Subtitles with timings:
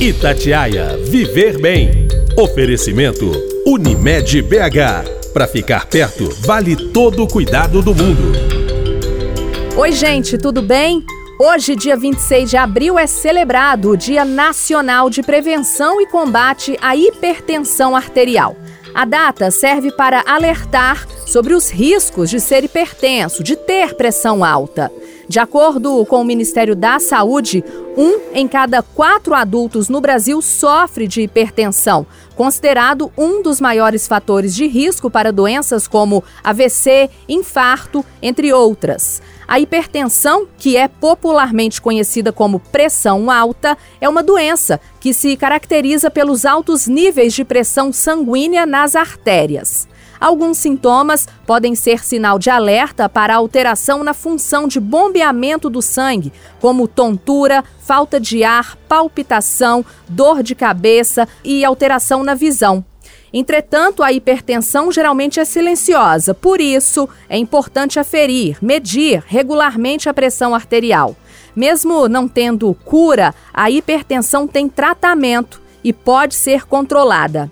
[0.00, 2.06] Itatiaia Viver Bem.
[2.36, 3.32] Oferecimento
[3.66, 5.32] Unimed BH.
[5.32, 8.32] Para ficar perto, vale todo o cuidado do mundo.
[9.76, 11.04] Oi, gente, tudo bem?
[11.36, 16.94] Hoje, dia 26 de abril, é celebrado o Dia Nacional de Prevenção e Combate à
[16.94, 18.56] Hipertensão Arterial.
[18.94, 24.92] A data serve para alertar sobre os riscos de ser hipertenso, de ter pressão alta.
[25.28, 27.62] De acordo com o Ministério da Saúde,
[27.94, 34.54] um em cada quatro adultos no Brasil sofre de hipertensão, considerado um dos maiores fatores
[34.54, 39.20] de risco para doenças como AVC, infarto, entre outras.
[39.46, 46.10] A hipertensão, que é popularmente conhecida como pressão alta, é uma doença que se caracteriza
[46.10, 49.86] pelos altos níveis de pressão sanguínea nas artérias.
[50.20, 56.32] Alguns sintomas podem ser sinal de alerta para alteração na função de bombeamento do sangue,
[56.60, 62.84] como tontura, falta de ar, palpitação, dor de cabeça e alteração na visão.
[63.32, 70.54] Entretanto, a hipertensão geralmente é silenciosa, por isso é importante aferir, medir regularmente a pressão
[70.54, 71.14] arterial.
[71.54, 77.50] Mesmo não tendo cura, a hipertensão tem tratamento e pode ser controlada.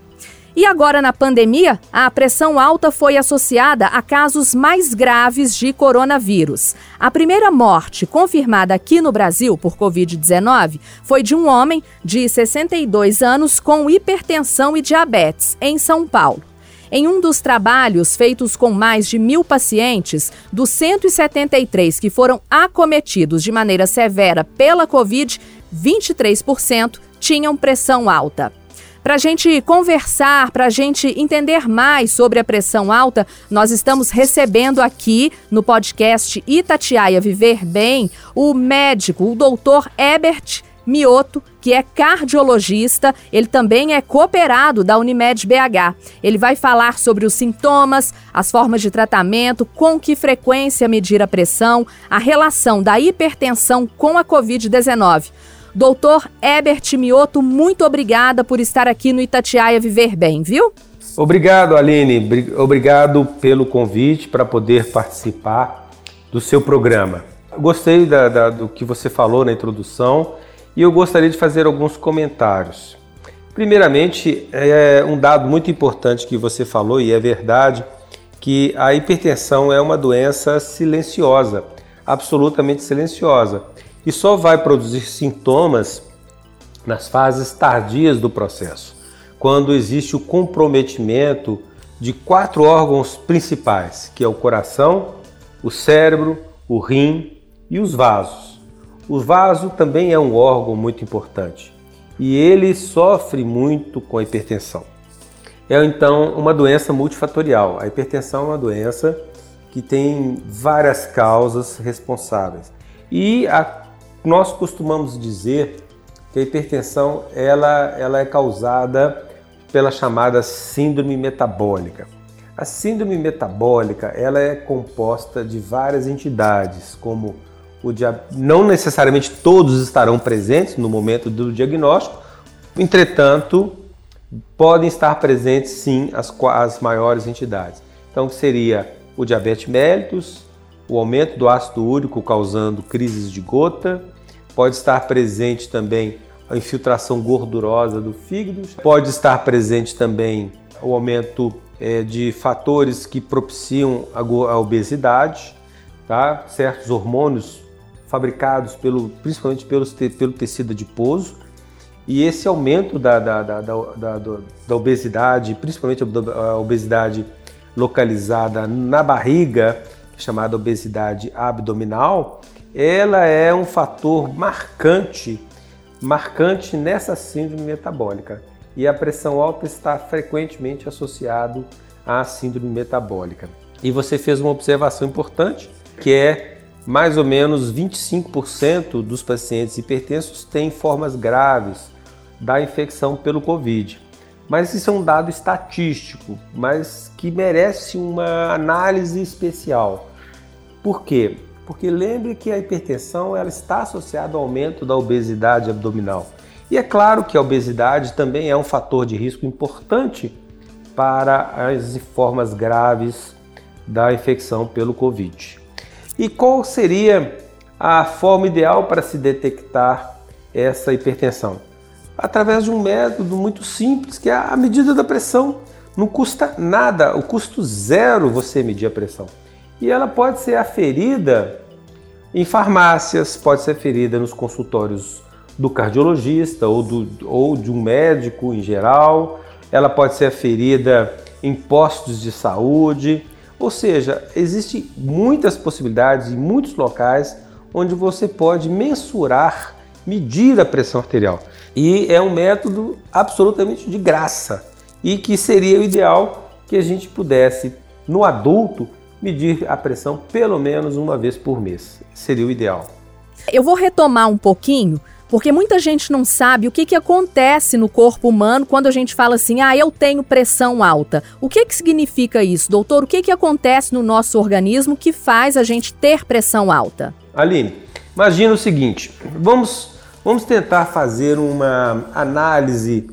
[0.57, 6.75] E agora, na pandemia, a pressão alta foi associada a casos mais graves de coronavírus.
[6.99, 13.21] A primeira morte confirmada aqui no Brasil por Covid-19 foi de um homem de 62
[13.21, 16.43] anos com hipertensão e diabetes, em São Paulo.
[16.91, 23.43] Em um dos trabalhos feitos com mais de mil pacientes, dos 173 que foram acometidos
[23.43, 25.39] de maneira severa pela Covid,
[25.75, 28.51] 23% tinham pressão alta.
[29.07, 34.11] Para a gente conversar, para a gente entender mais sobre a pressão alta, nós estamos
[34.11, 41.85] recebendo aqui no podcast Itatiaia Viver Bem o médico, o doutor Ebert Mioto, que é
[41.85, 45.95] cardiologista, ele também é cooperado da Unimed BH.
[46.21, 51.29] Ele vai falar sobre os sintomas, as formas de tratamento, com que frequência medir a
[51.29, 55.31] pressão, a relação da hipertensão com a Covid-19.
[55.77, 60.73] Doutor Ebert Mioto, muito obrigada por estar aqui no Itatiaia Viver Bem, viu?
[61.19, 62.51] Obrigado, Aline.
[62.57, 65.91] Obrigado pelo convite para poder participar
[66.33, 67.27] do seu programa.
[67.59, 70.37] Gostei da, da, do que você falou na introdução
[70.75, 72.97] e eu gostaria de fazer alguns comentários.
[73.53, 77.85] Primeiramente, é um dado muito importante que você falou e é verdade
[78.41, 81.65] que a hipertensão é uma doença silenciosa,
[82.07, 83.63] absolutamente silenciosa
[84.07, 86.03] e só vai produzir sintomas
[86.87, 88.97] nas fases tardias do processo,
[89.37, 91.61] quando existe o comprometimento
[92.01, 95.17] de quatro órgãos principais, que é o coração,
[95.63, 98.61] o cérebro, o rim e os vasos.
[99.09, 101.75] O vaso também é um órgão muito importante
[102.19, 104.85] e ele sofre muito com a hipertensão.
[105.69, 107.79] É então uma doença multifatorial.
[107.81, 109.19] A hipertensão é uma doença
[109.73, 112.73] que tem várias causas responsáveis.
[113.11, 113.86] E a
[114.27, 115.77] nós costumamos dizer
[116.33, 119.25] que a hipertensão ela, ela é causada
[119.71, 122.09] pela chamada síndrome metabólica.
[122.57, 127.37] A síndrome metabólica ela é composta de várias entidades, como
[127.85, 127.93] o
[128.33, 132.21] não necessariamente todos estarão presentes no momento do diagnóstico,
[132.77, 133.77] entretanto,
[134.57, 137.81] podem estar presentes sim as, as maiores entidades.
[138.11, 140.45] Então, seria o diabetes mellitus,
[140.89, 144.03] o aumento do ácido úrico causando crises de gota,
[144.57, 146.17] Pode estar presente também
[146.49, 150.51] a infiltração gordurosa do fígado, pode estar presente também
[150.81, 155.55] o aumento é, de fatores que propiciam a, a obesidade,
[156.09, 156.47] tá?
[156.49, 157.61] certos hormônios
[158.09, 161.37] fabricados pelo, principalmente pelo tecido adiposo,
[162.09, 167.27] e esse aumento da, da, da, da, da obesidade, principalmente a obesidade
[167.77, 169.83] localizada na barriga,
[170.17, 172.41] chamada obesidade abdominal,
[172.79, 175.41] ela é um fator marcante,
[175.99, 178.43] marcante nessa síndrome metabólica.
[178.77, 181.65] E a pressão alta está frequentemente associado
[182.05, 183.49] à síndrome metabólica.
[183.83, 185.71] E você fez uma observação importante,
[186.03, 191.87] que é mais ou menos 25% dos pacientes hipertensos têm formas graves
[192.39, 193.99] da infecção pelo COVID.
[194.51, 200.11] Mas isso é um dado estatístico, mas que merece uma análise especial.
[200.83, 201.39] Por quê?
[201.67, 206.29] Porque lembre que a hipertensão ela está associada ao aumento da obesidade abdominal.
[206.71, 210.33] E é claro que a obesidade também é um fator de risco importante
[210.95, 213.35] para as formas graves
[213.87, 215.61] da infecção pelo Covid.
[216.19, 217.37] E qual seria
[217.79, 220.19] a forma ideal para se detectar
[220.55, 221.61] essa hipertensão?
[222.17, 225.59] através de um método muito simples, que é a medida da pressão.
[225.97, 229.27] Não custa nada, o custo zero você medir a pressão.
[229.81, 231.61] E ela pode ser aferida
[232.35, 235.23] em farmácias, pode ser aferida nos consultórios
[235.59, 239.41] do cardiologista ou, do, ou de um médico em geral,
[239.73, 243.27] ela pode ser aferida em postos de saúde,
[243.59, 247.37] ou seja, existem muitas possibilidades em muitos locais
[247.73, 249.75] onde você pode mensurar,
[250.07, 251.41] medir a pressão arterial.
[251.75, 254.65] E é um método absolutamente de graça
[255.03, 257.75] e que seria o ideal que a gente pudesse,
[258.07, 258.89] no adulto,
[259.27, 262.01] medir a pressão pelo menos uma vez por mês.
[262.15, 262.87] Seria o ideal.
[263.53, 267.89] Eu vou retomar um pouquinho porque muita gente não sabe o que, que acontece no
[267.89, 271.25] corpo humano quando a gente fala assim, ah, eu tenho pressão alta.
[271.41, 273.03] O que, que significa isso, doutor?
[273.03, 277.13] O que, que acontece no nosso organismo que faz a gente ter pressão alta?
[277.35, 277.75] Aline,
[278.15, 279.91] imagina o seguinte: vamos,
[280.25, 283.11] vamos tentar fazer uma análise,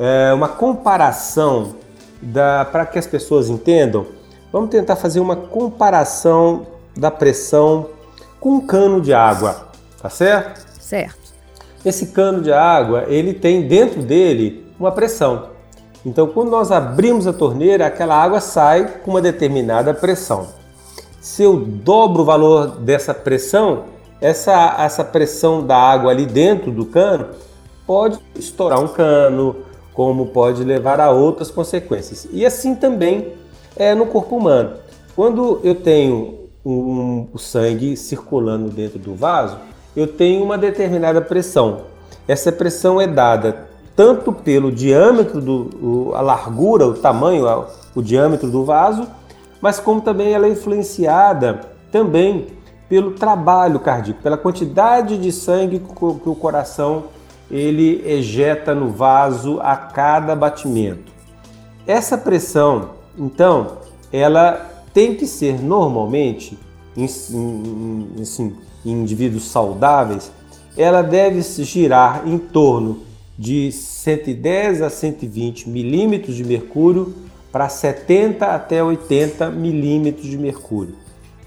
[0.00, 1.76] é, uma comparação
[2.72, 4.06] para que as pessoas entendam.
[4.52, 7.88] Vamos tentar fazer uma comparação da pressão
[8.38, 9.68] com um cano de água,
[10.00, 10.60] tá certo?
[10.78, 11.32] Certo.
[11.82, 15.48] Esse cano de água, ele tem dentro dele uma pressão.
[16.04, 20.48] Então, quando nós abrimos a torneira, aquela água sai com uma determinada pressão.
[21.20, 23.84] Se eu dobro o valor dessa pressão,
[24.20, 27.28] essa, essa pressão da água ali dentro do cano
[27.86, 29.56] pode estourar um cano,
[29.94, 32.28] como pode levar a outras consequências.
[32.30, 33.40] E assim também
[33.76, 34.74] é no corpo humano.
[35.14, 39.58] Quando eu tenho um, o sangue circulando dentro do vaso,
[39.94, 41.82] eu tenho uma determinada pressão.
[42.26, 48.64] Essa pressão é dada tanto pelo diâmetro, do, a largura, o tamanho, o diâmetro do
[48.64, 49.06] vaso,
[49.60, 51.60] mas como também ela é influenciada
[51.90, 52.46] também
[52.88, 57.04] pelo trabalho cardíaco, pela quantidade de sangue que o coração
[57.50, 61.12] ele ejeta no vaso a cada batimento.
[61.86, 63.78] Essa pressão, então,
[64.12, 66.58] ela tem que ser normalmente,
[66.96, 70.30] assim, em indivíduos saudáveis,
[70.76, 73.00] ela deve girar em torno
[73.38, 77.14] de 110 a 120 milímetros de mercúrio
[77.50, 80.94] para 70 até 80 milímetros de mercúrio.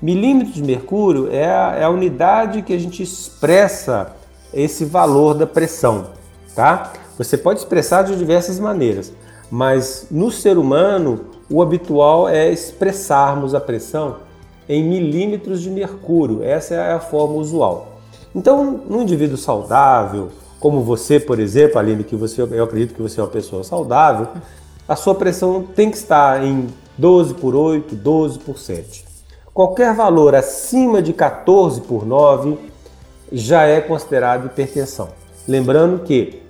[0.01, 4.15] Milímetros de mercúrio é a, é a unidade que a gente expressa
[4.53, 6.11] esse valor da pressão,
[6.55, 6.93] tá?
[7.17, 9.11] Você pode expressar de diversas maneiras,
[9.49, 14.17] mas no ser humano o habitual é expressarmos a pressão
[14.67, 16.43] em milímetros de mercúrio.
[16.43, 17.99] Essa é a forma usual.
[18.33, 23.19] Então, num indivíduo saudável, como você, por exemplo, Aline, que você, eu acredito que você
[23.19, 24.27] é uma pessoa saudável,
[24.87, 29.05] a sua pressão tem que estar em 12 por 8, 12 por 7.
[29.53, 32.57] Qualquer valor acima de 14 por 9
[33.31, 35.09] já é considerado hipertensão.
[35.47, 36.41] Lembrando que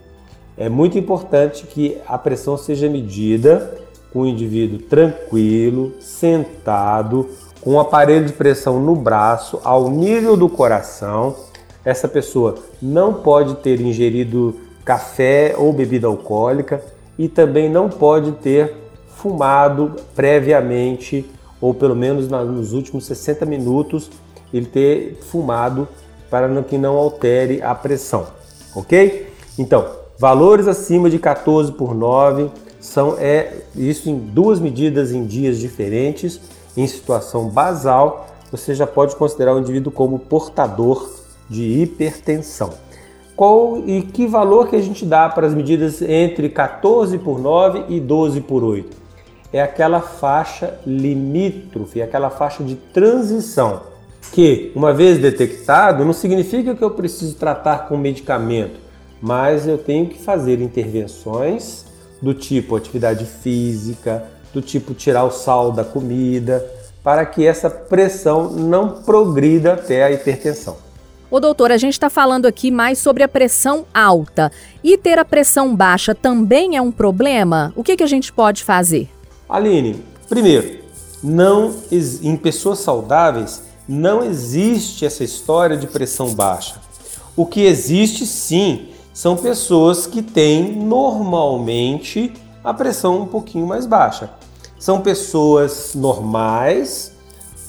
[0.57, 3.84] é muito importante que a pressão seja medida
[4.15, 7.29] o indivíduo tranquilo, sentado,
[7.59, 11.35] com um aparelho de pressão no braço, ao nível do coração.
[11.83, 16.81] Essa pessoa não pode ter ingerido café ou bebida alcoólica
[17.19, 18.73] e também não pode ter
[19.17, 21.29] fumado previamente,
[21.59, 24.09] ou pelo menos nos últimos 60 minutos,
[24.53, 25.87] ele ter fumado
[26.29, 28.27] para que não altere a pressão,
[28.75, 29.27] ok?
[29.57, 29.85] Então,
[30.17, 32.49] valores acima de 14 por 9
[32.85, 36.39] são é isso em duas medidas em dias diferentes
[36.77, 41.09] em situação basal, você já pode considerar o indivíduo como portador
[41.49, 42.73] de hipertensão.
[43.35, 47.85] Qual e que valor que a gente dá para as medidas entre 14 por 9
[47.89, 48.95] e 12 por 8?
[49.51, 53.81] É aquela faixa limítrofe, aquela faixa de transição,
[54.31, 58.79] que, uma vez detectado, não significa que eu preciso tratar com medicamento,
[59.21, 61.84] mas eu tenho que fazer intervenções
[62.21, 66.65] do tipo atividade física, do tipo tirar o sal da comida,
[67.03, 70.77] para que essa pressão não progrida até a hipertensão.
[71.29, 74.51] Ô doutor, a gente está falando aqui mais sobre a pressão alta.
[74.83, 77.73] E ter a pressão baixa também é um problema?
[77.75, 79.09] O que, que a gente pode fazer?
[79.49, 80.79] Aline, primeiro,
[81.23, 86.75] não em pessoas saudáveis não existe essa história de pressão baixa.
[87.35, 94.29] O que existe sim são pessoas que têm normalmente a pressão um pouquinho mais baixa.
[94.77, 97.13] São pessoas normais,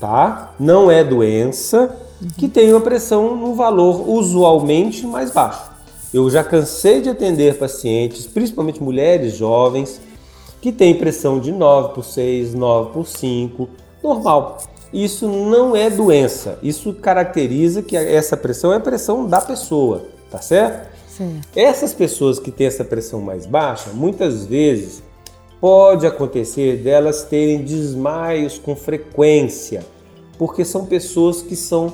[0.00, 0.52] tá?
[0.58, 1.96] Não é doença,
[2.36, 5.70] que tem uma pressão no valor usualmente mais baixo.
[6.12, 10.00] Eu já cansei de atender pacientes, principalmente mulheres jovens,
[10.60, 13.68] que têm pressão de 9 por 6, 9 por 5,
[14.02, 14.58] normal.
[14.92, 20.42] Isso não é doença, isso caracteriza que essa pressão é a pressão da pessoa, tá
[20.42, 20.95] certo?
[21.16, 21.40] Sim.
[21.54, 25.02] Essas pessoas que têm essa pressão mais baixa, muitas vezes
[25.60, 29.84] pode acontecer delas terem desmaios com frequência,
[30.38, 31.92] porque são pessoas que são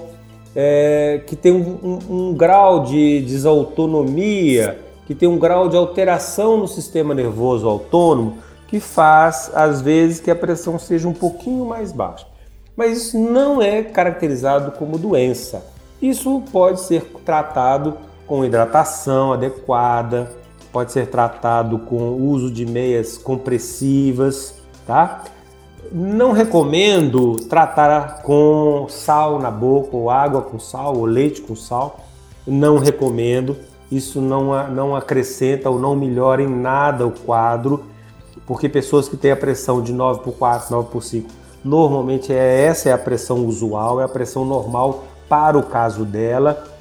[0.57, 6.57] é, que têm um, um, um grau de desautonomia, que tem um grau de alteração
[6.57, 11.93] no sistema nervoso autônomo que faz às vezes que a pressão seja um pouquinho mais
[11.93, 12.26] baixa.
[12.75, 15.64] Mas isso não é caracterizado como doença.
[16.00, 17.99] Isso pode ser tratado
[18.32, 20.32] com hidratação adequada,
[20.72, 24.54] pode ser tratado com uso de meias compressivas,
[24.86, 25.24] tá?
[25.92, 32.00] Não recomendo tratar com sal na boca, ou água com sal, ou leite com sal.
[32.46, 33.54] Não recomendo.
[33.90, 37.84] Isso não, não acrescenta ou não melhora em nada o quadro,
[38.46, 41.28] porque pessoas que têm a pressão de 9 por 4, 9 por 5,
[41.62, 46.72] normalmente é essa é a pressão usual, é a pressão normal para o caso dela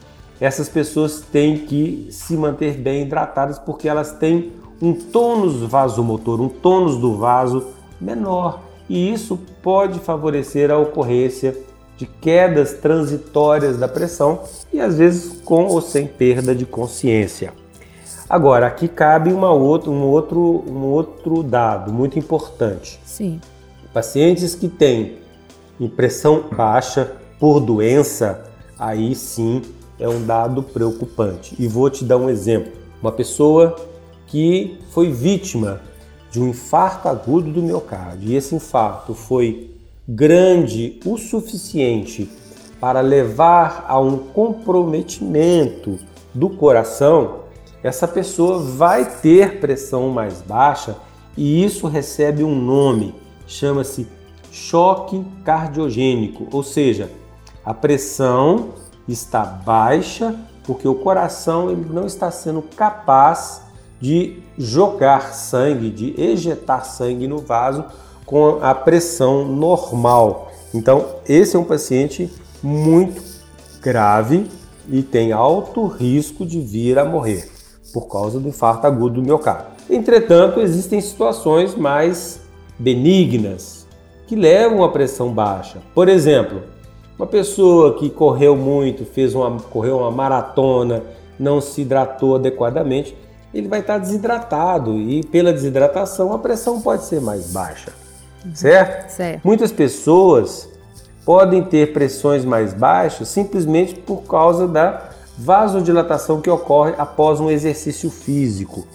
[0.42, 6.50] essas pessoas têm que se manter bem hidratadas porque elas têm um tônus vasomotor, um
[6.50, 7.68] tônus do vaso
[8.02, 8.60] menor.
[8.90, 11.56] E isso pode favorecer a ocorrência
[11.96, 14.42] de quedas transitórias da pressão
[14.74, 17.54] e às vezes com ou sem perda de consciência.
[18.28, 23.00] Agora, aqui cabe uma outra, um, outro, um outro dado muito importante.
[23.06, 23.40] Sim.
[23.94, 25.18] Pacientes que têm
[25.96, 28.44] pressão baixa por doença,
[28.80, 29.62] aí sim
[30.02, 31.56] é um dado preocupante.
[31.58, 32.74] E vou te dar um exemplo.
[33.02, 33.76] Uma pessoa
[34.28, 35.82] que foi vítima
[36.32, 39.72] de um infarto agudo do miocárdio e esse infarto foi
[40.08, 42.30] grande o suficiente
[42.80, 46.00] para levar a um comprometimento
[46.34, 47.42] do coração,
[47.84, 50.96] essa pessoa vai ter pressão mais baixa
[51.38, 53.14] e isso recebe um nome,
[53.46, 54.08] chama-se
[54.52, 57.10] choque cardiogênico, ou seja,
[57.64, 58.70] a pressão
[59.08, 63.62] está baixa porque o coração ele não está sendo capaz
[64.00, 67.86] de jogar sangue, de ejetar sangue no vaso
[68.26, 70.52] com a pressão normal.
[70.74, 72.32] Então, esse é um paciente
[72.64, 73.22] muito
[73.82, 74.50] grave
[74.88, 77.50] e tem alto risco de vir a morrer
[77.94, 79.68] por causa do infarto agudo do miocárdio.
[79.90, 82.40] Entretanto, existem situações mais
[82.80, 83.86] benignas
[84.28, 85.80] que levam a pressão baixa.
[85.94, 86.64] Por exemplo,
[87.22, 91.04] uma pessoa que correu muito, fez uma, correu uma maratona,
[91.38, 93.16] não se hidratou adequadamente,
[93.54, 97.94] ele vai estar desidratado e pela desidratação a pressão pode ser mais baixa,
[98.44, 98.56] uhum.
[98.56, 99.12] certo?
[99.12, 99.42] certo?
[99.44, 100.68] Muitas pessoas
[101.24, 108.10] podem ter pressões mais baixas simplesmente por causa da vasodilatação que ocorre após um exercício
[108.10, 108.88] físico.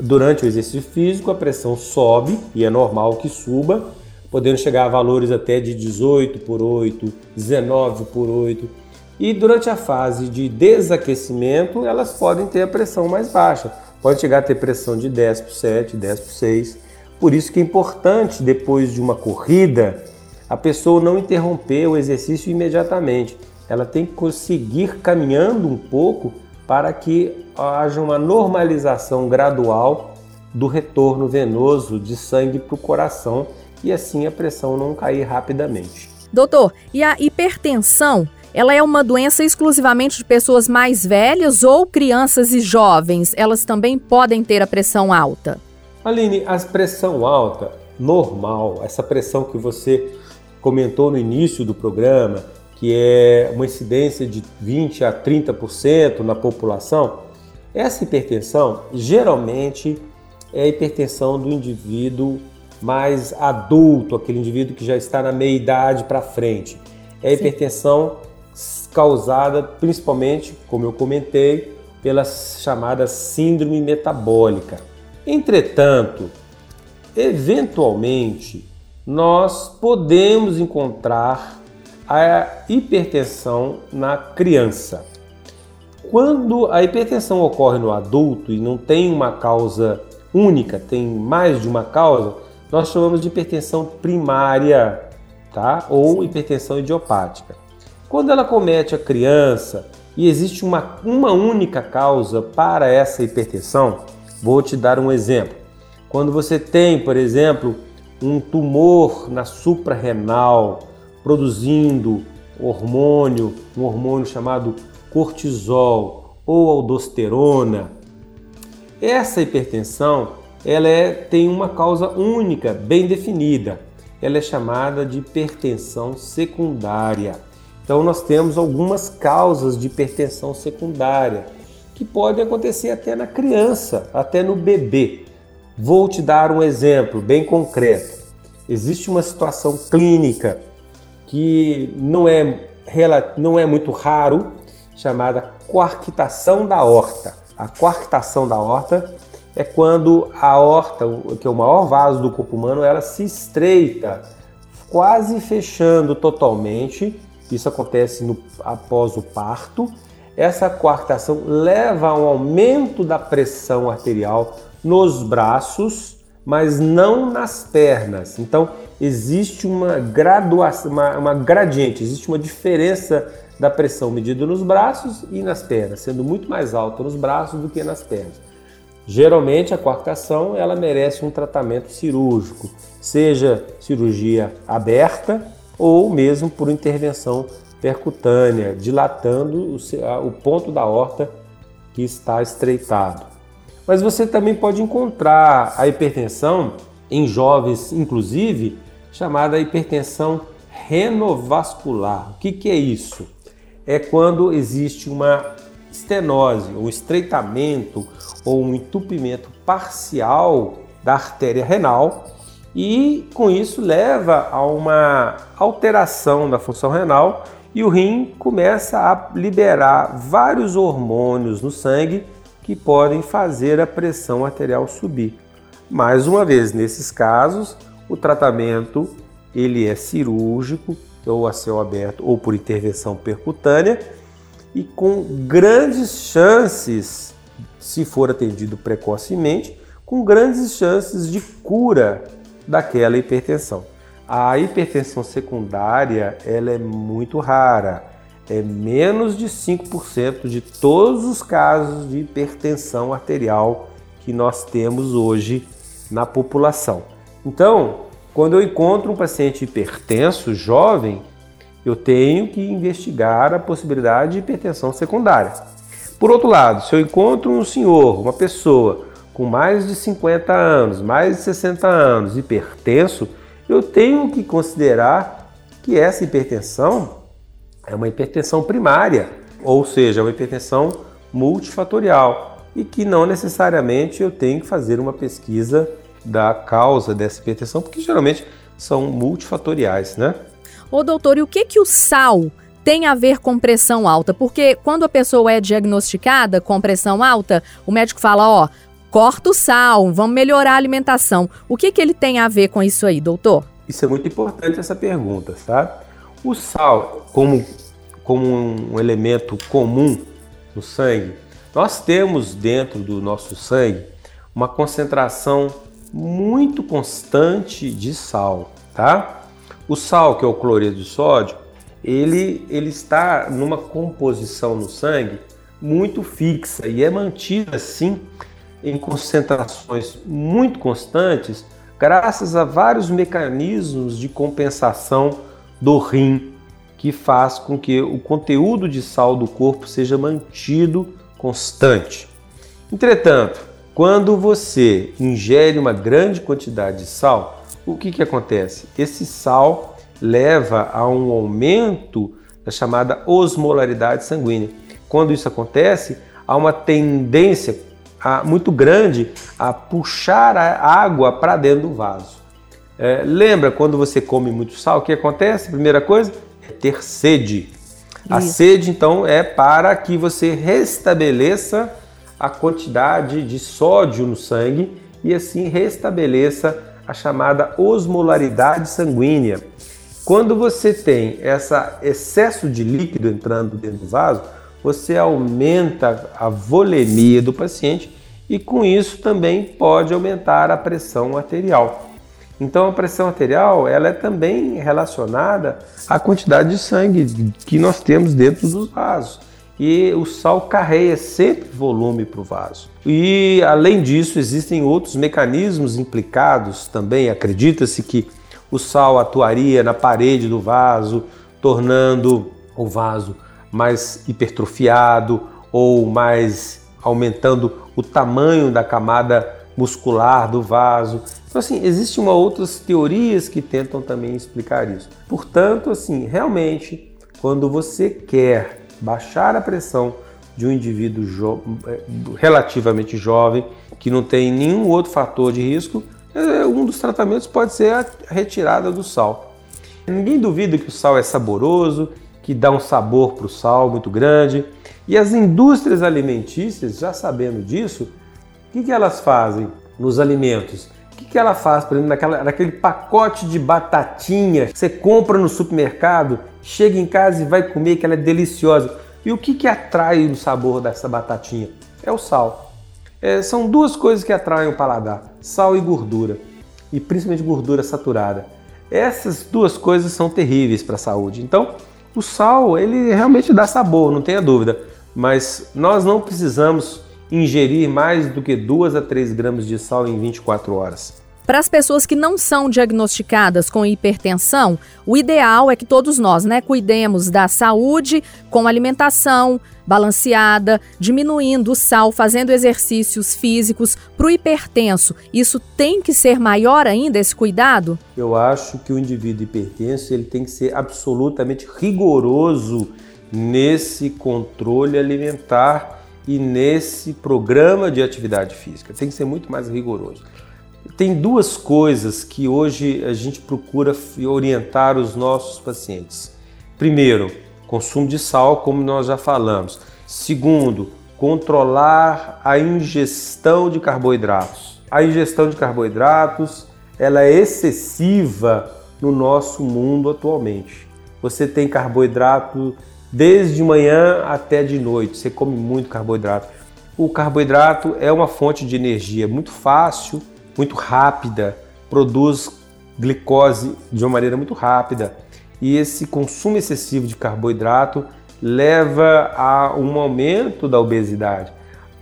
[0.00, 3.84] Durante o exercício físico a pressão sobe e é normal que suba,
[4.32, 8.66] podendo chegar a valores até de 18 por 8, 19 por 8.
[9.20, 13.70] E durante a fase de desaquecimento, elas podem ter a pressão mais baixa.
[14.00, 16.78] Pode chegar a ter pressão de 10 por 7, 10 por 6.
[17.20, 20.02] Por isso que é importante, depois de uma corrida,
[20.48, 23.36] a pessoa não interromper o exercício imediatamente.
[23.68, 26.32] Ela tem que conseguir caminhando um pouco
[26.66, 30.14] para que haja uma normalização gradual
[30.54, 33.46] do retorno venoso de sangue para o coração
[33.82, 36.08] e assim a pressão não cair rapidamente.
[36.32, 38.28] Doutor, e a hipertensão?
[38.54, 43.32] Ela é uma doença exclusivamente de pessoas mais velhas ou crianças e jovens?
[43.36, 45.58] Elas também podem ter a pressão alta?
[46.04, 50.12] Aline, a pressão alta, normal, essa pressão que você
[50.60, 52.44] comentou no início do programa,
[52.76, 57.20] que é uma incidência de 20 a 30% na população,
[57.74, 59.96] essa hipertensão geralmente
[60.52, 62.38] é a hipertensão do indivíduo
[62.82, 66.78] mais adulto, aquele indivíduo que já está na meia idade para frente.
[67.22, 68.16] É a hipertensão
[68.92, 74.80] causada principalmente, como eu comentei, pela chamada síndrome metabólica.
[75.26, 76.30] Entretanto,
[77.16, 78.64] eventualmente,
[79.06, 81.60] nós podemos encontrar
[82.08, 85.04] a hipertensão na criança.
[86.10, 90.02] Quando a hipertensão ocorre no adulto e não tem uma causa
[90.34, 92.34] única, tem mais de uma causa,
[92.72, 95.02] nós chamamos de hipertensão primária,
[95.52, 95.86] tá?
[95.90, 97.54] Ou hipertensão idiopática.
[98.08, 99.86] Quando ela comete a criança
[100.16, 104.00] e existe uma, uma única causa para essa hipertensão,
[104.42, 105.54] vou te dar um exemplo.
[106.08, 107.76] Quando você tem, por exemplo,
[108.22, 110.80] um tumor na suprarrenal
[111.22, 112.22] produzindo
[112.58, 114.76] hormônio, um hormônio chamado
[115.10, 117.92] cortisol ou aldosterona,
[119.00, 123.80] essa hipertensão ela é, tem uma causa única, bem definida.
[124.20, 127.34] Ela é chamada de hipertensão secundária.
[127.84, 131.46] Então nós temos algumas causas de hipertensão secundária,
[131.94, 135.24] que podem acontecer até na criança, até no bebê.
[135.76, 138.22] Vou te dar um exemplo bem concreto.
[138.68, 140.60] Existe uma situação clínica
[141.26, 142.68] que não é,
[143.36, 144.52] não é muito raro,
[144.94, 147.34] chamada coarctação da horta.
[147.58, 149.12] A coarctação da horta
[149.54, 151.04] é quando a horta,
[151.40, 154.22] que é o maior vaso do corpo humano, ela se estreita,
[154.88, 157.18] quase fechando totalmente.
[157.50, 159.92] Isso acontece no, após o parto.
[160.36, 168.38] Essa coarctação leva a um aumento da pressão arterial nos braços, mas não nas pernas.
[168.38, 173.30] Então, existe uma graduação, uma, uma gradiente, existe uma diferença
[173.60, 177.68] da pressão medida nos braços e nas pernas, sendo muito mais alta nos braços do
[177.68, 178.51] que nas pernas.
[179.06, 185.44] Geralmente a coartação ela merece um tratamento cirúrgico, seja cirurgia aberta
[185.76, 187.46] ou mesmo por intervenção
[187.80, 189.76] percutânea, dilatando
[190.24, 191.28] o, ponto da horta
[191.92, 193.26] que está estreitado.
[193.84, 196.74] Mas você também pode encontrar a hipertensão
[197.10, 198.78] em jovens, inclusive,
[199.10, 202.30] chamada hipertensão renovascular.
[202.30, 203.26] O que, que é isso?
[203.84, 205.56] É quando existe uma
[205.92, 208.06] estenose, um estreitamento
[208.44, 212.26] ou um entupimento parcial da artéria renal
[212.74, 217.44] e com isso leva a uma alteração da função renal
[217.74, 222.24] e o rim começa a liberar vários hormônios no sangue
[222.62, 225.38] que podem fazer a pressão arterial subir.
[225.90, 227.76] Mais uma vez, nesses casos,
[228.08, 229.08] o tratamento
[229.54, 230.96] ele é cirúrgico
[231.26, 233.98] ou a céu aberto ou por intervenção percutânea
[234.74, 237.34] e com grandes chances,
[237.78, 242.24] se for atendido precocemente, com grandes chances de cura
[242.66, 243.84] daquela hipertensão.
[244.26, 248.04] A hipertensão secundária ela é muito rara,
[248.48, 255.66] é menos de 5% de todos os casos de hipertensão arterial que nós temos hoje
[256.10, 257.02] na população.
[257.44, 261.22] Então, quando eu encontro um paciente hipertenso jovem,
[261.84, 265.52] eu tenho que investigar a possibilidade de hipertensão secundária.
[266.18, 271.00] Por outro lado, se eu encontro um senhor, uma pessoa com mais de 50 anos,
[271.00, 273.28] mais de 60 anos, hipertenso,
[273.68, 277.22] eu tenho que considerar que essa hipertensão
[277.86, 279.28] é uma hipertensão primária,
[279.64, 280.92] ou seja, uma hipertensão
[281.32, 285.90] multifatorial e que não necessariamente eu tenho que fazer uma pesquisa
[286.24, 290.34] da causa dessa hipertensão, porque geralmente são multifatoriais, né?
[290.92, 292.52] Ô doutor, e o que que o sal
[292.84, 294.34] tem a ver com pressão alta?
[294.34, 298.68] Porque quando a pessoa é diagnosticada com pressão alta, o médico fala, ó,
[299.10, 301.48] corta o sal, vamos melhorar a alimentação.
[301.66, 303.64] O que que ele tem a ver com isso aí, doutor?
[303.88, 306.02] Isso é muito importante essa pergunta, tá?
[306.44, 307.64] O sal, como,
[308.22, 310.18] como um elemento comum
[310.76, 311.32] no sangue,
[311.74, 314.04] nós temos dentro do nosso sangue
[314.54, 315.68] uma concentração
[316.12, 319.41] muito constante de sal, tá?
[319.88, 321.56] O sal, que é o cloreto de sódio,
[322.04, 325.38] ele, ele está numa composição no sangue
[325.80, 328.20] muito fixa e é mantido assim
[328.82, 331.64] em concentrações muito constantes
[331.98, 335.38] graças a vários mecanismos de compensação
[335.80, 336.52] do rim
[336.98, 342.28] que faz com que o conteúdo de sal do corpo seja mantido constante.
[342.92, 343.60] Entretanto,
[343.94, 348.86] quando você ingere uma grande quantidade de sal, o que, que acontece?
[348.96, 352.32] Esse sal leva a um aumento
[352.64, 354.70] da chamada osmolaridade sanguínea.
[355.08, 357.76] Quando isso acontece, há uma tendência
[358.44, 362.40] muito grande a puxar a água para dentro do vaso.
[362.98, 365.70] É, lembra quando você come muito sal, o que acontece?
[365.70, 366.32] Primeira coisa
[366.68, 367.70] é ter sede.
[368.30, 371.92] A sede, então, é para que você restabeleça
[372.38, 379.60] a quantidade de sódio no sangue e assim restabeleça a chamada osmolaridade sanguínea.
[380.24, 384.42] Quando você tem esse excesso de líquido entrando dentro do vaso,
[384.82, 388.16] você aumenta a volemia do paciente
[388.48, 392.10] e com isso também pode aumentar a pressão arterial.
[392.60, 398.34] Então a pressão arterial ela é também relacionada à quantidade de sangue que nós temos
[398.34, 399.40] dentro dos vasos
[399.84, 402.88] e o sal carrega sempre volume para o vaso.
[403.04, 407.28] E além disso, existem outros mecanismos implicados também.
[407.28, 408.28] Acredita-se que
[408.70, 411.24] o sal atuaria na parede do vaso,
[411.60, 413.34] tornando o vaso
[413.72, 415.40] mais hipertrofiado
[415.72, 421.22] ou mais aumentando o tamanho da camada muscular do vaso.
[421.48, 425.10] Então, assim, existem outras teorias que tentam também explicar isso.
[425.28, 430.14] Portanto, assim, realmente, quando você quer baixar a pressão
[430.56, 432.00] de um indivíduo jo é,
[432.36, 433.66] relativamente jovem,
[433.98, 436.02] que não tem nenhum outro fator de risco,
[436.34, 439.54] é, um dos tratamentos pode ser a retirada do sal.
[440.06, 442.10] Ninguém duvida que o sal é saboroso,
[442.42, 444.64] que dá um sabor para o sal muito grande.
[445.06, 448.08] E as indústrias alimentícias, já sabendo disso,
[448.68, 450.88] o que, que elas fazem nos alimentos?
[451.12, 455.38] O que, que ela faz, por exemplo, naquela, naquele pacote de batatinha que você compra
[455.38, 458.96] no supermercado, chega em casa e vai comer, que ela é deliciosa.
[459.24, 461.68] E o que, que atrai o sabor dessa batatinha?
[462.02, 462.72] É o sal.
[463.20, 466.38] É, são duas coisas que atraem o paladar: sal e gordura,
[466.92, 468.46] e principalmente gordura saturada.
[468.90, 471.40] Essas duas coisas são terríveis para a saúde.
[471.40, 471.76] Então,
[472.14, 474.78] o sal, ele realmente dá sabor, não tenha dúvida,
[475.14, 480.18] mas nós não precisamos ingerir mais do que 2 a 3 gramas de sal em
[480.18, 481.22] 24 horas.
[481.46, 486.44] Para as pessoas que não são diagnosticadas com hipertensão, o ideal é que todos nós,
[486.44, 493.96] né, cuidemos da saúde com alimentação balanceada, diminuindo o sal, fazendo exercícios físicos.
[494.16, 497.98] Para o hipertenso, isso tem que ser maior ainda esse cuidado?
[498.16, 502.88] Eu acho que o indivíduo hipertenso ele tem que ser absolutamente rigoroso
[503.32, 508.94] nesse controle alimentar e nesse programa de atividade física.
[508.94, 510.22] Tem que ser muito mais rigoroso.
[510.96, 516.36] Tem duas coisas que hoje a gente procura orientar os nossos pacientes.
[516.76, 517.30] Primeiro,
[517.66, 519.80] consumo de sal, como nós já falamos.
[520.06, 524.82] Segundo, controlar a ingestão de carboidratos.
[524.90, 526.66] A ingestão de carboidratos
[526.98, 530.86] ela é excessiva no nosso mundo atualmente.
[531.22, 532.76] Você tem carboidrato
[533.10, 536.48] desde manhã até de noite, você come muito carboidrato.
[536.98, 540.20] O carboidrato é uma fonte de energia muito fácil
[540.56, 541.56] muito rápida,
[541.88, 542.50] produz
[542.98, 545.16] glicose de uma maneira muito rápida.
[545.60, 548.04] E esse consumo excessivo de carboidrato
[548.42, 551.52] leva a um aumento da obesidade.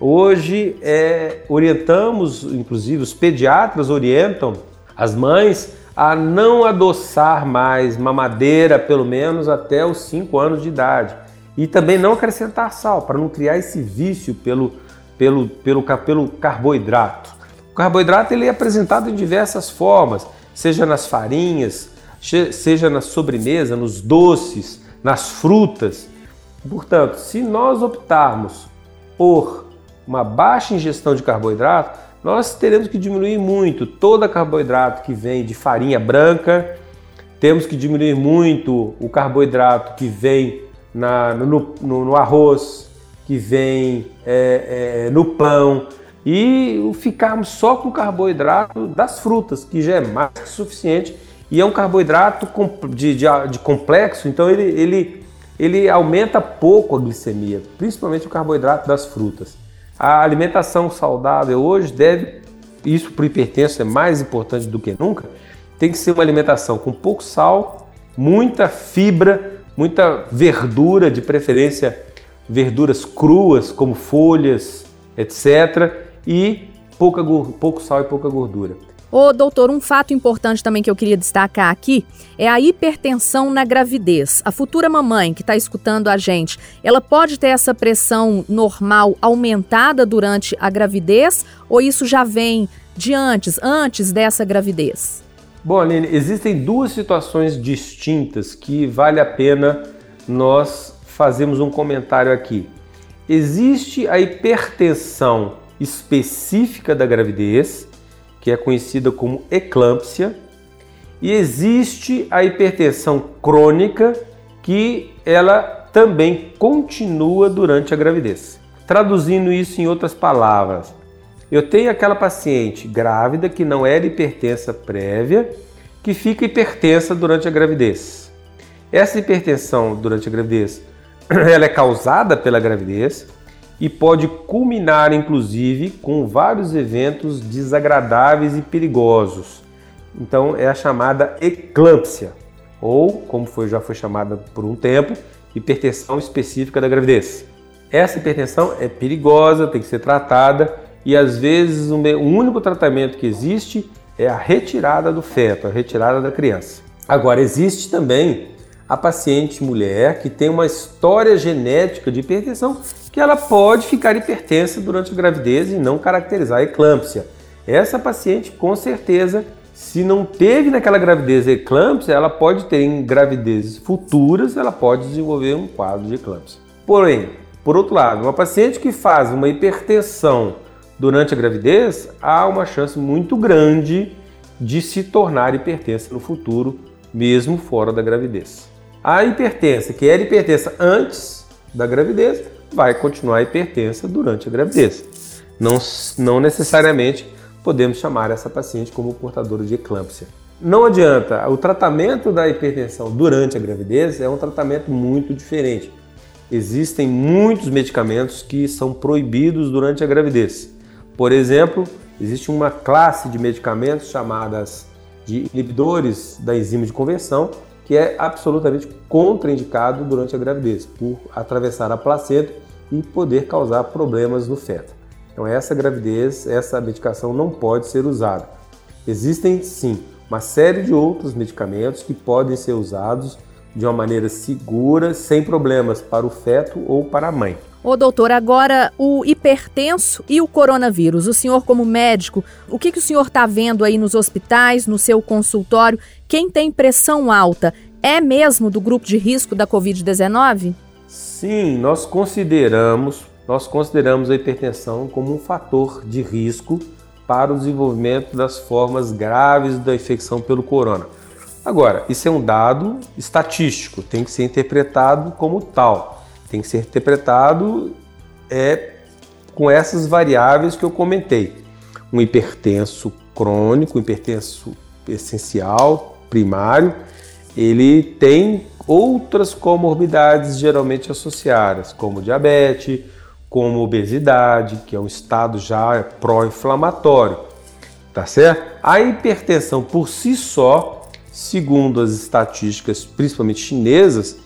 [0.01, 4.55] Hoje é, orientamos, inclusive os pediatras orientam
[4.97, 11.15] as mães a não adoçar mais mamadeira, pelo menos até os 5 anos de idade.
[11.57, 14.73] E também não acrescentar sal, para não criar esse vício pelo,
[15.19, 17.40] pelo, pelo, pelo carboidrato.
[17.81, 21.89] Carboidrato ele é apresentado em diversas formas, seja nas farinhas,
[22.53, 26.07] seja na sobremesa, nos doces, nas frutas.
[26.69, 28.69] Portanto, se nós optarmos
[29.17, 29.65] por
[30.07, 35.43] uma baixa ingestão de carboidrato, nós teremos que diminuir muito todo o carboidrato que vem
[35.43, 36.77] de farinha branca,
[37.41, 42.91] temos que diminuir muito o carboidrato que vem na, no, no, no, arroz,
[43.27, 45.87] que vem é, é, no pão,
[46.25, 51.17] e ficarmos só com o carboidrato das frutas, que já é mais que suficiente
[51.51, 52.49] e é um carboidrato
[52.89, 55.25] de, de, de complexo, então ele, ele,
[55.59, 59.57] ele aumenta pouco a glicemia, principalmente o carboidrato das frutas.
[59.99, 62.43] A alimentação saudável hoje deve,
[62.85, 65.25] isso para o hipertenso é mais importante do que nunca,
[65.79, 71.99] tem que ser uma alimentação com pouco sal, muita fibra, muita verdura, de preferência
[72.49, 74.85] verduras cruas, como folhas,
[75.17, 78.77] etc e pouca, pouco sal e pouca gordura.
[79.13, 82.07] Ô, doutor, um fato importante também que eu queria destacar aqui
[82.39, 84.41] é a hipertensão na gravidez.
[84.45, 90.07] A futura mamãe que está escutando a gente, ela pode ter essa pressão normal aumentada
[90.07, 95.25] durante a gravidez ou isso já vem de antes, antes dessa gravidez?
[95.65, 99.83] Bom, Aline, existem duas situações distintas que vale a pena
[100.29, 102.69] nós fazermos um comentário aqui.
[103.29, 107.89] Existe a hipertensão específica da gravidez,
[108.41, 110.37] que é conhecida como eclâmpsia,
[111.21, 114.15] e existe a hipertensão crônica,
[114.63, 115.63] que ela
[115.93, 118.61] também continua durante a gravidez.
[118.87, 120.95] Traduzindo isso em outras palavras,
[121.51, 125.51] eu tenho aquela paciente grávida que não era hipertensa prévia,
[126.03, 128.31] que fica hipertensa durante a gravidez.
[128.93, 130.83] Essa hipertensão durante a gravidez,
[131.29, 133.27] ela é causada pela gravidez,
[133.81, 139.63] e pode culminar, inclusive, com vários eventos desagradáveis e perigosos.
[140.21, 142.33] Então, é a chamada eclâmpsia,
[142.81, 145.15] ou, como foi, já foi chamada por um tempo,
[145.55, 147.45] hipertensão específica da gravidez.
[147.91, 150.73] Essa hipertensão é perigosa, tem que ser tratada
[151.05, 156.21] e às vezes o único tratamento que existe é a retirada do feto, a retirada
[156.21, 156.83] da criança.
[157.09, 158.49] Agora, existe também
[158.89, 162.81] a paciente mulher que tem uma história genética de hipertensão
[163.13, 167.27] que ela pode ficar hipertensa durante a gravidez e não caracterizar a eclâmpsia.
[167.67, 173.79] Essa paciente, com certeza, se não teve naquela gravidez eclâmpsia, ela pode ter em gravidezes
[173.79, 176.61] futuras, ela pode desenvolver um quadro de eclâmpsia.
[176.87, 177.31] Porém,
[177.63, 180.57] Por outro lado, uma paciente que faz uma hipertensão
[180.99, 184.17] durante a gravidez, há uma chance muito grande
[184.59, 186.81] de se tornar hipertensa no futuro,
[187.13, 188.69] mesmo fora da gravidez.
[189.05, 195.05] A hipertensa, que era hipertensa antes da gravidez, vai continuar hipertensa durante a gravidez.
[195.59, 195.79] Não,
[196.17, 197.27] não necessariamente
[197.63, 200.27] podemos chamar essa paciente como portadora de eclâmpsia.
[200.61, 205.91] Não adianta, o tratamento da hipertensão durante a gravidez é um tratamento muito diferente.
[206.51, 210.71] Existem muitos medicamentos que são proibidos durante a gravidez.
[211.17, 211.85] Por exemplo,
[212.21, 214.87] existe uma classe de medicamentos chamadas
[215.25, 217.51] de inibidores da enzima de conversão,
[217.91, 222.53] que é absolutamente contraindicado durante a gravidez, por atravessar a placenta
[222.93, 224.95] e poder causar problemas no feto.
[225.33, 228.49] Então, essa gravidez, essa medicação não pode ser usada.
[229.09, 233.37] Existem sim uma série de outros medicamentos que podem ser usados
[233.75, 237.59] de uma maneira segura, sem problemas para o feto ou para a mãe.
[237.83, 241.27] Ô doutor, agora o hipertenso e o coronavírus.
[241.27, 244.99] O senhor, como médico, o que, que o senhor está vendo aí nos hospitais, no
[244.99, 245.99] seu consultório?
[246.29, 250.75] Quem tem pressão alta é mesmo do grupo de risco da Covid-19?
[251.09, 256.79] Sim, nós consideramos, nós consideramos a hipertensão como um fator de risco
[257.27, 261.07] para o desenvolvimento das formas graves da infecção pelo corona.
[261.65, 266.20] Agora, isso é um dado estatístico, tem que ser interpretado como tal.
[266.51, 267.95] Tem que ser interpretado
[268.51, 268.95] é,
[269.55, 271.65] com essas variáveis que eu comentei.
[272.13, 274.77] Um hipertenso crônico, um hipertenso
[275.09, 276.95] essencial, primário,
[277.57, 283.01] ele tem outras comorbidades geralmente associadas, como diabetes,
[283.49, 287.39] como obesidade, que é um estado já pró-inflamatório,
[288.15, 288.79] tá certo?
[288.83, 294.37] A hipertensão por si só, segundo as estatísticas, principalmente chinesas,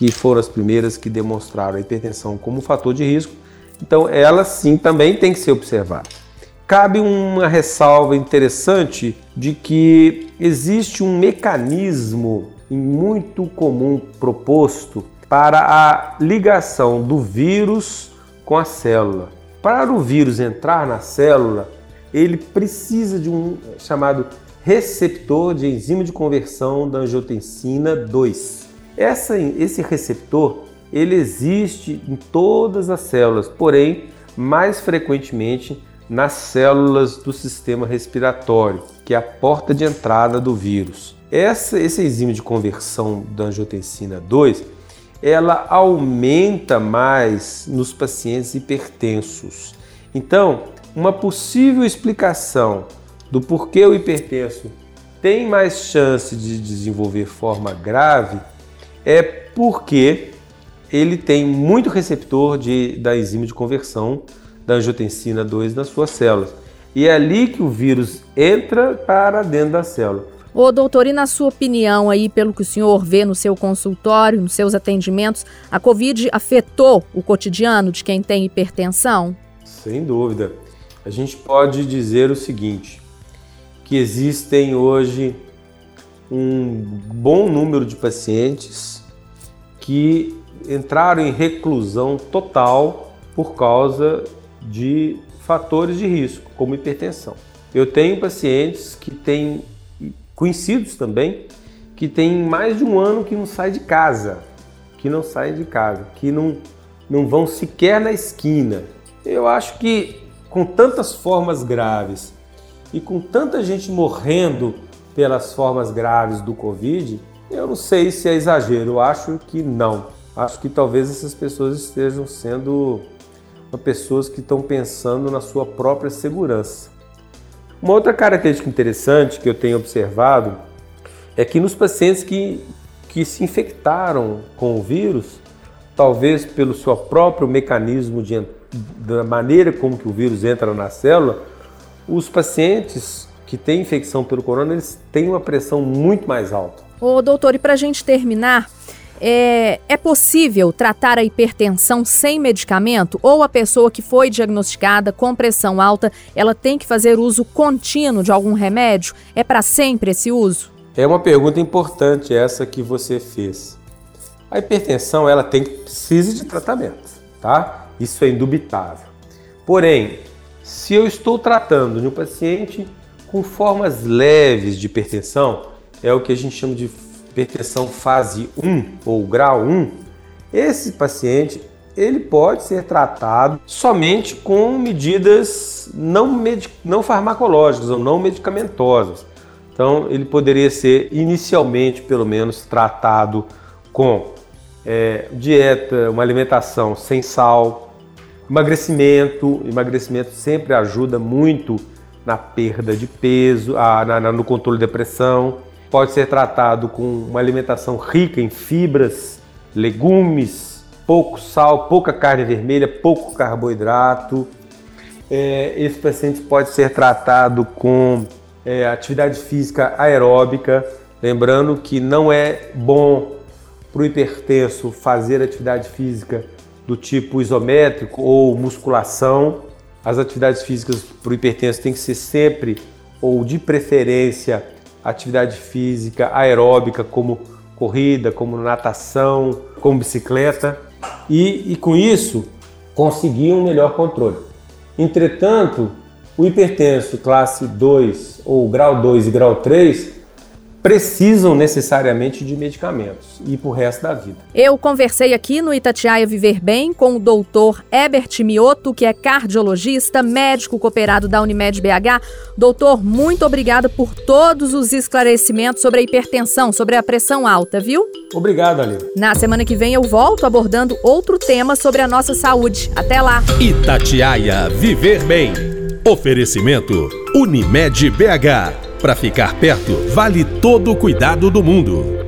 [0.00, 3.34] que foram as primeiras que demonstraram a hipertensão como fator de risco,
[3.82, 6.08] então ela sim também tem que ser observada.
[6.66, 17.02] Cabe uma ressalva interessante de que existe um mecanismo muito comum proposto para a ligação
[17.02, 18.10] do vírus
[18.42, 19.28] com a célula.
[19.60, 21.70] Para o vírus entrar na célula,
[22.14, 24.24] ele precisa de um chamado
[24.62, 28.59] receptor de enzima de conversão da angiotensina 2.
[28.96, 37.32] Essa, esse receptor ele existe em todas as células, porém mais frequentemente nas células do
[37.32, 41.14] sistema respiratório, que é a porta de entrada do vírus.
[41.30, 44.64] Essa, esse enzima de conversão da angiotensina 2,
[45.22, 49.74] ela aumenta mais nos pacientes hipertensos.
[50.12, 50.64] Então,
[50.96, 52.86] uma possível explicação
[53.30, 54.72] do porquê o hipertenso
[55.22, 58.40] tem mais chance de desenvolver forma grave
[59.04, 60.30] é porque
[60.92, 64.22] ele tem muito receptor de, da enzima de conversão
[64.66, 66.52] da angiotensina 2 nas suas células.
[66.94, 70.26] E é ali que o vírus entra para dentro da célula.
[70.52, 74.40] Ô doutor, e na sua opinião aí, pelo que o senhor vê no seu consultório,
[74.40, 79.36] nos seus atendimentos, a Covid afetou o cotidiano de quem tem hipertensão?
[79.64, 80.50] Sem dúvida.
[81.04, 83.00] A gente pode dizer o seguinte,
[83.84, 85.36] que existem hoje
[86.30, 86.82] um
[87.14, 89.02] bom número de pacientes
[89.80, 90.36] que
[90.68, 94.24] entraram em reclusão total por causa
[94.62, 97.34] de fatores de risco, como hipertensão.
[97.74, 99.62] Eu tenho pacientes que têm
[100.34, 101.46] conhecidos também
[102.00, 104.38] que têm mais de um ano que não saem de casa,
[104.96, 106.56] que não saem de casa, que não,
[107.10, 108.84] não vão sequer na esquina.
[109.22, 112.32] Eu acho que com tantas formas graves
[112.90, 114.76] e com tanta gente morrendo
[115.20, 120.06] pelas formas graves do Covid, eu não sei se é exagero, eu acho que não.
[120.34, 123.02] Acho que talvez essas pessoas estejam sendo
[123.84, 126.88] pessoas que estão pensando na sua própria segurança.
[127.82, 130.56] Uma outra característica interessante que eu tenho observado
[131.36, 132.64] é que nos pacientes que,
[133.10, 135.38] que se infectaram com o vírus,
[135.94, 138.42] talvez pelo seu próprio mecanismo de,
[138.96, 141.42] da maneira como que o vírus entra na célula,
[142.08, 146.84] os pacientes que têm infecção pelo corona, eles têm uma pressão muito mais alta.
[147.00, 148.70] Ô doutor, e para a gente terminar,
[149.20, 153.18] é, é, possível tratar a hipertensão sem medicamento?
[153.20, 158.22] Ou a pessoa que foi diagnosticada com pressão alta, ela tem que fazer uso contínuo
[158.22, 159.14] de algum remédio?
[159.34, 160.70] É para sempre esse uso?
[160.96, 163.76] É uma pergunta importante essa que você fez.
[164.48, 167.88] A hipertensão, ela tem que precisa de tratamento, tá?
[167.98, 169.08] Isso é indubitável.
[169.66, 170.20] Porém,
[170.62, 172.86] se eu estou tratando de um paciente
[173.30, 175.66] com formas leves de hipertensão,
[176.02, 176.90] é o que a gente chama de
[177.30, 179.90] hipertensão fase 1 ou grau 1,
[180.52, 181.60] esse paciente
[181.96, 186.42] ele pode ser tratado somente com medidas não,
[186.84, 189.26] não farmacológicas ou não medicamentosas.
[189.72, 193.46] Então, ele poderia ser inicialmente, pelo menos, tratado
[193.92, 194.34] com
[194.84, 197.94] é, dieta, uma alimentação sem sal,
[198.48, 199.62] emagrecimento.
[199.64, 201.76] Emagrecimento sempre ajuda muito
[202.24, 205.58] na perda de peso, a, na, no controle da pressão.
[205.90, 209.40] Pode ser tratado com uma alimentação rica em fibras,
[209.74, 214.46] legumes, pouco sal, pouca carne vermelha, pouco carboidrato.
[215.30, 218.24] É, esse paciente pode ser tratado com
[218.64, 220.84] é, atividade física aeróbica,
[221.22, 223.36] lembrando que não é bom
[223.92, 226.44] para o hipertenso fazer atividade física
[226.86, 229.69] do tipo isométrico ou musculação.
[230.04, 232.78] As atividades físicas para o hipertenso tem que ser sempre
[233.20, 234.64] ou de preferência
[235.04, 237.40] atividade física aeróbica como
[237.76, 240.78] corrida, como natação, como bicicleta
[241.28, 242.44] e, e com isso
[242.94, 244.36] conseguir um melhor controle.
[244.98, 245.90] Entretanto,
[246.36, 250.19] o hipertenso classe 2 ou grau 2 e grau 3
[250.82, 254.38] precisam necessariamente de medicamentos e para o resto da vida.
[254.54, 260.22] Eu conversei aqui no Itatiaia Viver Bem com o doutor Ebert Mioto, que é cardiologista,
[260.22, 262.24] médico cooperado da Unimed BH.
[262.56, 268.04] Doutor, muito obrigada por todos os esclarecimentos sobre a hipertensão, sobre a pressão alta, viu?
[268.34, 268.98] Obrigado, Ali.
[269.16, 272.90] Na semana que vem eu volto abordando outro tema sobre a nossa saúde.
[272.96, 273.42] Até lá.
[273.60, 275.52] Itatiaia Viver Bem.
[276.06, 278.89] Oferecimento Unimed BH.
[279.00, 282.19] Para ficar perto, vale todo o cuidado do mundo.